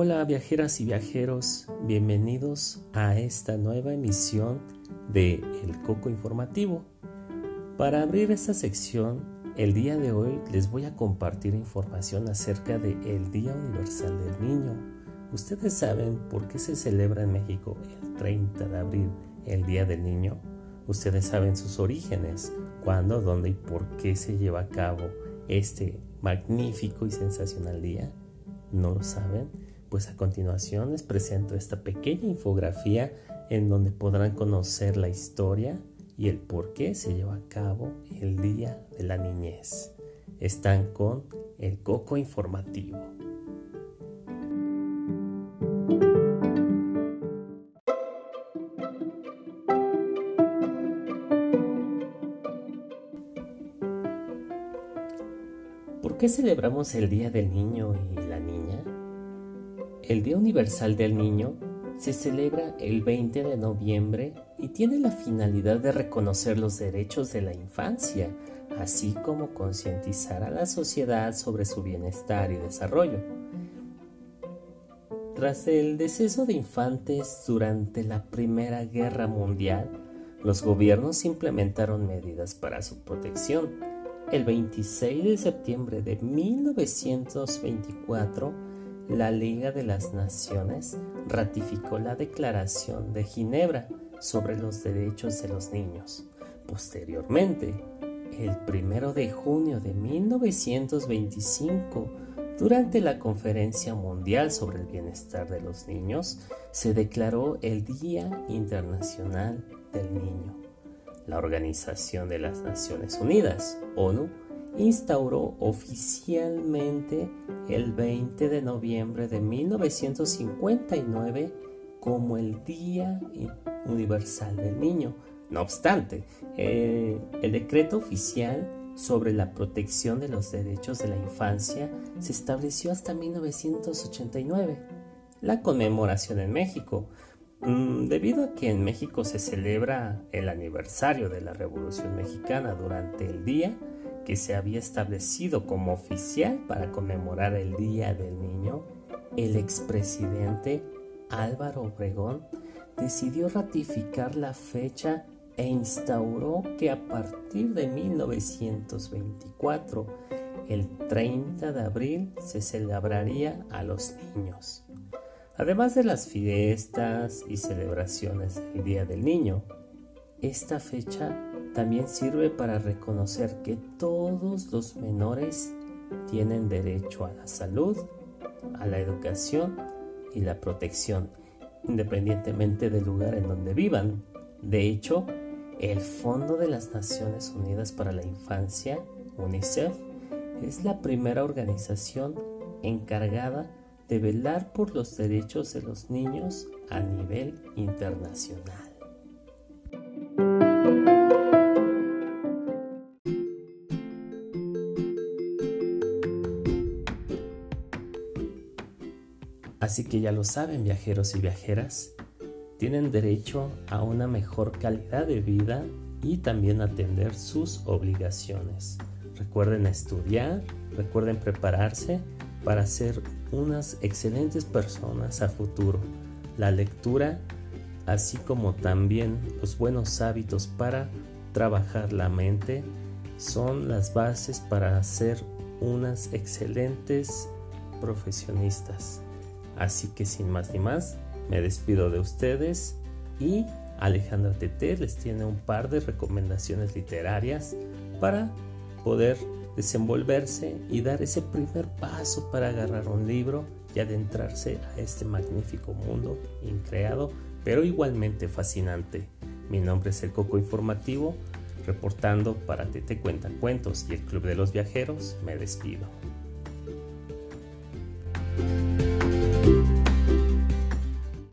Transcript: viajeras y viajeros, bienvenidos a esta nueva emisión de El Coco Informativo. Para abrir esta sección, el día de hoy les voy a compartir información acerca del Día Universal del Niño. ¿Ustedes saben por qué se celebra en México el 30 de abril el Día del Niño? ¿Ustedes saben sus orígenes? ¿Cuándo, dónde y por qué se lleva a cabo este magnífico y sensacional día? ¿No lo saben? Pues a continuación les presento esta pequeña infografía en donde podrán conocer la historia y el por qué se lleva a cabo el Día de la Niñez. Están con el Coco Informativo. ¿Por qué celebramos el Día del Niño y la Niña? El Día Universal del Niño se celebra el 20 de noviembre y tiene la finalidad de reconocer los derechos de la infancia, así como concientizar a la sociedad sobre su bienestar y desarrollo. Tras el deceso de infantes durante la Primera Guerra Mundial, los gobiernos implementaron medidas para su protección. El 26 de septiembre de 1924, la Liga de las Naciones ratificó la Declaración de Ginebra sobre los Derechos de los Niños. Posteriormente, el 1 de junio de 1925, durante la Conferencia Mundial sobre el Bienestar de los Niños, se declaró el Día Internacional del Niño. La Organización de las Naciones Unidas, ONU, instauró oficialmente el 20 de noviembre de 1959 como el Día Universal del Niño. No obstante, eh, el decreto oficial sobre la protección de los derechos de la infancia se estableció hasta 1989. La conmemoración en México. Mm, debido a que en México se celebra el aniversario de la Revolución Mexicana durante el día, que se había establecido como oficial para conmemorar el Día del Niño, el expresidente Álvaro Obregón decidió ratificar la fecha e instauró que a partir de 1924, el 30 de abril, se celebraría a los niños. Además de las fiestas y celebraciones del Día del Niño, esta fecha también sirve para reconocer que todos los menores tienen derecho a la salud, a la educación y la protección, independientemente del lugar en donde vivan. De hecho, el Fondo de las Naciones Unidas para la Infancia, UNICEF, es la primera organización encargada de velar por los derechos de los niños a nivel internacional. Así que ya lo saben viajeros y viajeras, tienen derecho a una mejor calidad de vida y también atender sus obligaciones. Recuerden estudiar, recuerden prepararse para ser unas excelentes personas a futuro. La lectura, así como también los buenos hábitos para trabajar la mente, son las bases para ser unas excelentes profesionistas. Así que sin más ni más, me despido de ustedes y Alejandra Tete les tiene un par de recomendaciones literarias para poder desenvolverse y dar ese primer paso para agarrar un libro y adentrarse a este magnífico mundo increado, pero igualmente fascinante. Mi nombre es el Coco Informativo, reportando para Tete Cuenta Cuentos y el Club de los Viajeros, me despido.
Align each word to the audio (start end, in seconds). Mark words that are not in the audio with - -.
viajeras 0.00 0.80
y 0.80 0.86
viajeros, 0.86 1.66
bienvenidos 1.82 2.80
a 2.94 3.18
esta 3.18 3.58
nueva 3.58 3.92
emisión 3.92 4.58
de 5.12 5.34
El 5.62 5.82
Coco 5.82 6.08
Informativo. 6.08 6.86
Para 7.76 8.00
abrir 8.00 8.30
esta 8.30 8.54
sección, 8.54 9.22
el 9.58 9.74
día 9.74 9.98
de 9.98 10.12
hoy 10.12 10.40
les 10.50 10.70
voy 10.70 10.86
a 10.86 10.96
compartir 10.96 11.54
información 11.54 12.30
acerca 12.30 12.78
del 12.78 13.30
Día 13.30 13.52
Universal 13.52 14.18
del 14.24 14.40
Niño. 14.40 14.74
¿Ustedes 15.34 15.74
saben 15.74 16.18
por 16.30 16.48
qué 16.48 16.58
se 16.58 16.76
celebra 16.76 17.24
en 17.24 17.32
México 17.32 17.76
el 18.02 18.14
30 18.14 18.68
de 18.68 18.78
abril 18.78 19.10
el 19.44 19.66
Día 19.66 19.84
del 19.84 20.02
Niño? 20.02 20.40
¿Ustedes 20.86 21.26
saben 21.26 21.58
sus 21.58 21.78
orígenes? 21.78 22.54
¿Cuándo, 22.82 23.20
dónde 23.20 23.50
y 23.50 23.54
por 23.54 23.86
qué 23.98 24.16
se 24.16 24.38
lleva 24.38 24.60
a 24.60 24.68
cabo 24.68 25.10
este 25.46 26.00
magnífico 26.22 27.04
y 27.04 27.10
sensacional 27.10 27.82
día? 27.82 28.10
¿No 28.72 28.94
lo 28.94 29.02
saben? 29.02 29.70
Pues 29.90 30.08
a 30.08 30.14
continuación 30.14 30.92
les 30.92 31.02
presento 31.02 31.56
esta 31.56 31.82
pequeña 31.82 32.28
infografía 32.28 33.12
en 33.50 33.68
donde 33.68 33.90
podrán 33.90 34.36
conocer 34.36 34.96
la 34.96 35.08
historia 35.08 35.80
y 36.16 36.28
el 36.28 36.38
por 36.38 36.74
qué 36.74 36.94
se 36.94 37.12
lleva 37.12 37.34
a 37.34 37.48
cabo 37.48 37.90
el 38.20 38.40
Día 38.40 38.86
de 38.96 39.02
la 39.02 39.18
Niñez. 39.18 39.90
Están 40.38 40.92
con 40.92 41.24
el 41.58 41.80
Coco 41.82 42.16
Informativo. 42.16 43.00
¿Por 56.00 56.16
qué 56.16 56.28
celebramos 56.28 56.94
el 56.94 57.10
Día 57.10 57.32
del 57.32 57.52
Niño 57.52 57.96
y 58.12 58.28
la 58.28 58.38
Niña? 58.38 58.99
El 60.02 60.22
Día 60.22 60.36
Universal 60.36 60.96
del 60.96 61.16
Niño 61.16 61.54
se 61.98 62.12
celebra 62.12 62.76
el 62.78 63.02
20 63.02 63.44
de 63.44 63.56
noviembre 63.56 64.34
y 64.58 64.68
tiene 64.68 64.98
la 64.98 65.10
finalidad 65.10 65.78
de 65.78 65.90
reconocer 65.92 66.58
los 66.58 66.78
derechos 66.78 67.32
de 67.32 67.40
la 67.42 67.54
infancia, 67.54 68.30
así 68.78 69.14
como 69.24 69.54
concientizar 69.54 70.42
a 70.42 70.50
la 70.50 70.66
sociedad 70.66 71.34
sobre 71.34 71.66
su 71.66 71.82
bienestar 71.82 72.50
y 72.50 72.56
desarrollo. 72.56 73.20
Tras 75.36 75.68
el 75.68 75.98
deceso 75.98 76.46
de 76.46 76.54
infantes 76.54 77.44
durante 77.46 78.02
la 78.02 78.24
Primera 78.24 78.84
Guerra 78.84 79.26
Mundial, 79.26 79.90
los 80.42 80.62
gobiernos 80.62 81.26
implementaron 81.26 82.06
medidas 82.06 82.54
para 82.54 82.80
su 82.82 83.00
protección. 83.00 83.90
El 84.32 84.44
26 84.44 85.24
de 85.24 85.36
septiembre 85.36 86.00
de 86.02 86.16
1924, 86.16 88.69
la 89.10 89.30
Liga 89.32 89.72
de 89.72 89.82
las 89.82 90.14
Naciones 90.14 90.96
ratificó 91.26 91.98
la 91.98 92.14
Declaración 92.14 93.12
de 93.12 93.24
Ginebra 93.24 93.88
sobre 94.20 94.56
los 94.56 94.84
Derechos 94.84 95.42
de 95.42 95.48
los 95.48 95.72
Niños. 95.72 96.24
Posteriormente, 96.66 97.74
el 98.38 98.56
1 98.68 99.12
de 99.12 99.32
junio 99.32 99.80
de 99.80 99.94
1925, 99.94 102.08
durante 102.58 103.00
la 103.00 103.18
Conferencia 103.18 103.96
Mundial 103.96 104.52
sobre 104.52 104.78
el 104.78 104.86
Bienestar 104.86 105.48
de 105.48 105.60
los 105.60 105.88
Niños, 105.88 106.38
se 106.70 106.94
declaró 106.94 107.58
el 107.62 107.84
Día 107.84 108.44
Internacional 108.48 109.64
del 109.92 110.12
Niño. 110.12 110.56
La 111.26 111.38
Organización 111.38 112.28
de 112.28 112.38
las 112.38 112.62
Naciones 112.62 113.18
Unidas, 113.20 113.76
ONU, 113.96 114.30
instauró 114.78 115.56
oficialmente 115.58 117.28
el 117.68 117.92
20 117.92 118.48
de 118.48 118.62
noviembre 118.62 119.26
de 119.28 119.40
1959 119.40 121.52
como 122.00 122.36
el 122.36 122.64
Día 122.64 123.20
Universal 123.86 124.56
del 124.56 124.80
Niño. 124.80 125.14
No 125.50 125.62
obstante, 125.62 126.24
eh, 126.56 127.18
el 127.42 127.52
decreto 127.52 127.98
oficial 127.98 128.68
sobre 128.94 129.32
la 129.32 129.52
protección 129.52 130.20
de 130.20 130.28
los 130.28 130.52
derechos 130.52 130.98
de 130.98 131.08
la 131.08 131.16
infancia 131.16 131.90
se 132.18 132.32
estableció 132.32 132.92
hasta 132.92 133.14
1989. 133.14 134.78
La 135.40 135.62
conmemoración 135.62 136.38
en 136.38 136.52
México. 136.52 137.08
Mm, 137.60 138.06
debido 138.06 138.44
a 138.44 138.54
que 138.54 138.70
en 138.70 138.84
México 138.84 139.24
se 139.24 139.38
celebra 139.38 140.22
el 140.32 140.48
aniversario 140.48 141.28
de 141.28 141.42
la 141.42 141.52
Revolución 141.52 142.16
Mexicana 142.16 142.74
durante 142.74 143.26
el 143.26 143.44
día, 143.44 143.76
que 144.24 144.36
se 144.36 144.54
había 144.54 144.78
establecido 144.78 145.66
como 145.66 145.92
oficial 145.92 146.64
para 146.66 146.90
conmemorar 146.92 147.52
el 147.54 147.76
Día 147.76 148.14
del 148.14 148.40
Niño, 148.40 148.86
el 149.36 149.56
expresidente 149.56 150.82
Álvaro 151.30 151.82
Obregón 151.82 152.46
decidió 152.96 153.48
ratificar 153.48 154.36
la 154.36 154.52
fecha 154.52 155.24
e 155.56 155.66
instauró 155.66 156.62
que 156.78 156.90
a 156.90 157.08
partir 157.08 157.72
de 157.74 157.88
1924, 157.88 160.06
el 160.68 160.86
30 161.08 161.72
de 161.72 161.82
abril, 161.82 162.32
se 162.40 162.60
celebraría 162.60 163.66
a 163.70 163.82
los 163.82 164.14
niños. 164.34 164.84
Además 165.56 165.94
de 165.94 166.04
las 166.04 166.28
fiestas 166.28 167.42
y 167.46 167.56
celebraciones 167.58 168.56
del 168.56 168.84
Día 168.84 169.04
del 169.04 169.22
Niño, 169.24 169.62
esta 170.40 170.80
fecha 170.80 171.49
también 171.74 172.08
sirve 172.08 172.50
para 172.50 172.78
reconocer 172.78 173.62
que 173.62 173.76
todos 173.98 174.72
los 174.72 174.96
menores 174.96 175.72
tienen 176.30 176.68
derecho 176.68 177.24
a 177.24 177.32
la 177.32 177.46
salud, 177.46 177.96
a 178.78 178.86
la 178.86 178.98
educación 178.98 179.76
y 180.34 180.40
la 180.40 180.60
protección, 180.60 181.30
independientemente 181.86 182.90
del 182.90 183.04
lugar 183.04 183.34
en 183.34 183.48
donde 183.48 183.74
vivan. 183.74 184.22
De 184.62 184.86
hecho, 184.86 185.26
el 185.78 186.00
Fondo 186.00 186.56
de 186.56 186.68
las 186.68 186.92
Naciones 186.92 187.54
Unidas 187.56 187.92
para 187.92 188.12
la 188.12 188.22
Infancia, 188.22 189.00
UNICEF, 189.38 189.92
es 190.62 190.84
la 190.84 191.00
primera 191.00 191.44
organización 191.44 192.34
encargada 192.82 193.70
de 194.08 194.18
velar 194.18 194.72
por 194.72 194.94
los 194.94 195.16
derechos 195.16 195.72
de 195.72 195.82
los 195.82 196.10
niños 196.10 196.66
a 196.90 197.00
nivel 197.00 197.62
internacional. 197.76 198.89
Así 209.80 210.04
que 210.04 210.20
ya 210.20 210.30
lo 210.30 210.44
saben 210.44 210.84
viajeros 210.84 211.34
y 211.34 211.40
viajeras, 211.40 212.12
tienen 212.78 213.10
derecho 213.10 213.70
a 213.88 214.02
una 214.02 214.26
mejor 214.26 214.78
calidad 214.78 215.26
de 215.26 215.40
vida 215.40 215.84
y 216.22 216.38
también 216.38 216.80
atender 216.80 217.34
sus 217.34 217.82
obligaciones. 217.86 218.98
Recuerden 219.36 219.86
estudiar, 219.86 220.62
recuerden 220.96 221.38
prepararse 221.38 222.20
para 222.64 222.86
ser 222.86 223.22
unas 223.52 223.96
excelentes 224.02 224.64
personas 224.64 225.40
a 225.40 225.48
futuro. 225.48 225.98
La 226.58 226.70
lectura, 226.70 227.40
así 228.06 228.36
como 228.36 228.74
también 228.74 229.40
los 229.60 229.78
buenos 229.78 230.20
hábitos 230.20 230.66
para 230.66 231.08
trabajar 231.52 232.12
la 232.12 232.28
mente, 232.28 232.84
son 233.38 233.88
las 233.88 234.12
bases 234.12 234.60
para 234.60 235.02
ser 235.02 235.38
unas 235.80 236.32
excelentes 236.34 237.48
profesionistas. 238.00 239.22
Así 239.80 240.08
que 240.08 240.26
sin 240.26 240.50
más 240.50 240.72
ni 240.74 240.78
más, 240.78 241.16
me 241.48 241.62
despido 241.62 242.10
de 242.10 242.20
ustedes 242.20 242.96
y 243.40 243.64
Alejandra 243.98 244.52
Tete 244.52 244.94
les 244.98 245.16
tiene 245.16 245.46
un 245.46 245.56
par 245.56 245.88
de 245.88 246.00
recomendaciones 246.00 246.94
literarias 246.94 247.74
para 248.20 248.50
poder 249.02 249.38
desenvolverse 249.76 250.76
y 250.90 251.00
dar 251.00 251.22
ese 251.22 251.40
primer 251.40 251.86
paso 251.98 252.50
para 252.52 252.68
agarrar 252.68 253.08
un 253.08 253.26
libro 253.26 253.64
y 253.94 254.00
adentrarse 254.00 254.78
a 254.94 255.00
este 255.00 255.24
magnífico 255.24 255.94
mundo 255.94 256.38
increado, 256.62 257.32
pero 257.64 257.82
igualmente 257.82 258.48
fascinante. 258.48 259.26
Mi 259.70 259.80
nombre 259.80 260.10
es 260.10 260.22
el 260.22 260.32
Coco 260.32 260.58
Informativo, 260.58 261.34
reportando 261.86 262.54
para 262.54 262.84
Tete 262.84 263.18
Cuenta 263.18 263.48
Cuentos 263.48 264.04
y 264.10 264.12
el 264.12 264.20
Club 264.20 264.42
de 264.42 264.56
los 264.56 264.72
Viajeros, 264.72 265.38
me 265.42 265.56
despido. 265.56 266.06